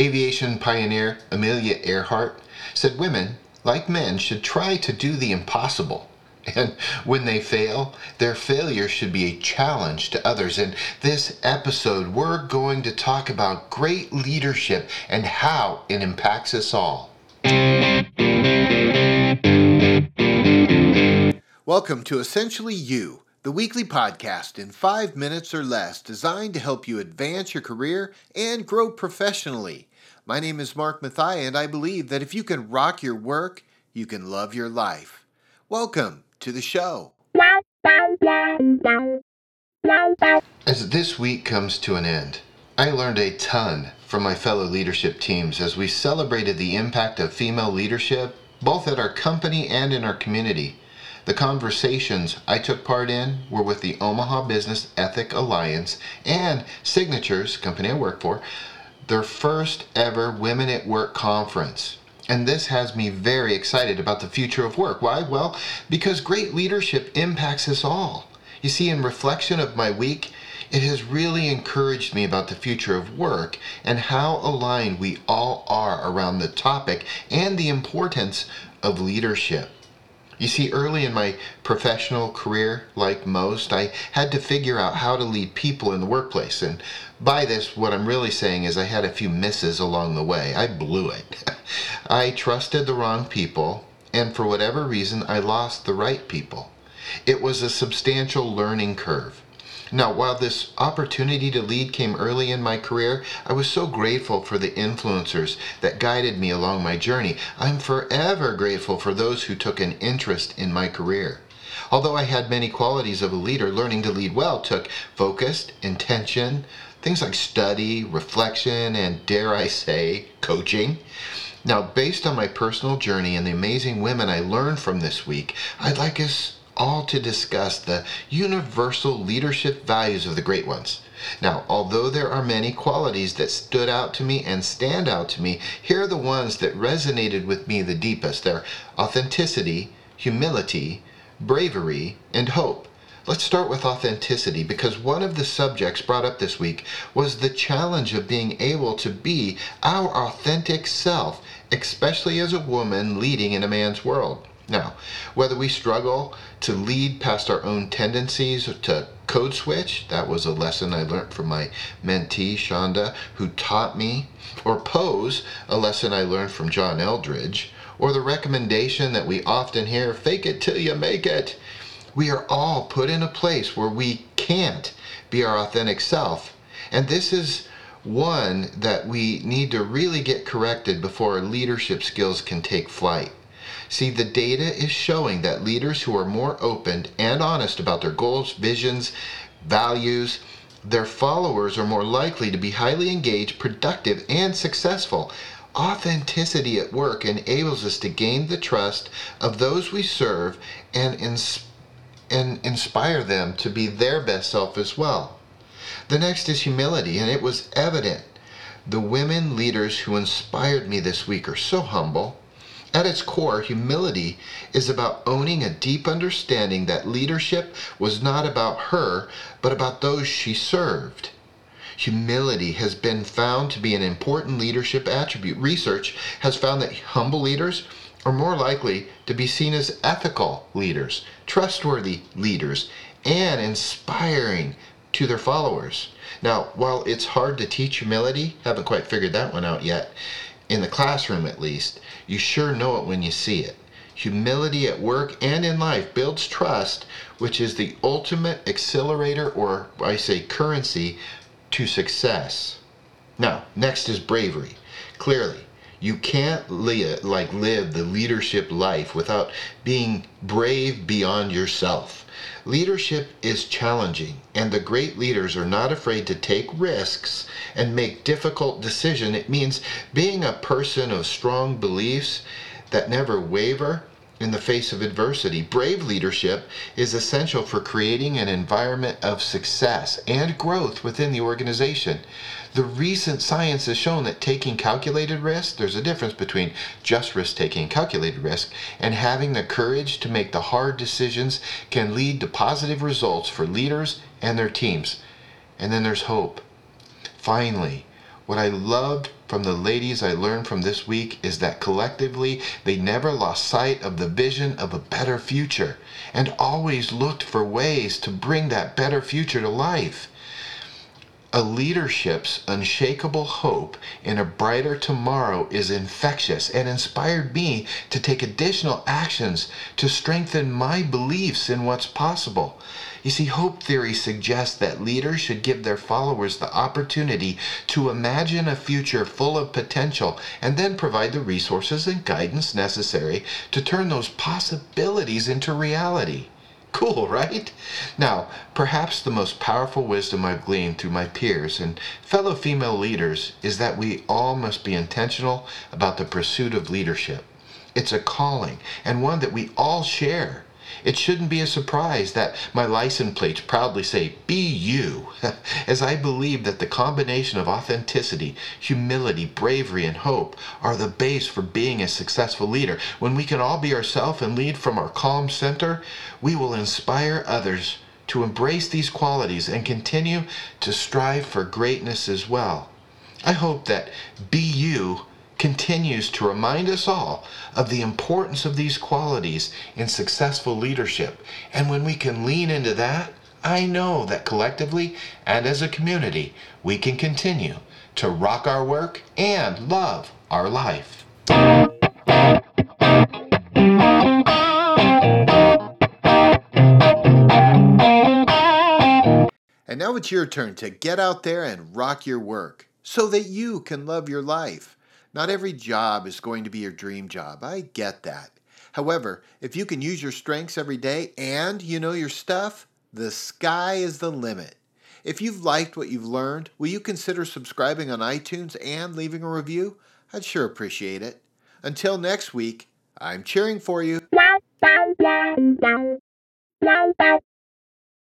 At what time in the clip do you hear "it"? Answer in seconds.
15.90-16.00, 70.72-70.82, 91.10-91.52, 97.26-97.42, 170.46-170.60, 171.26-171.58, 207.30-207.42, 242.96-243.04, 243.64-243.74, 269.36-269.48, 351.04-351.18, 421.22-421.42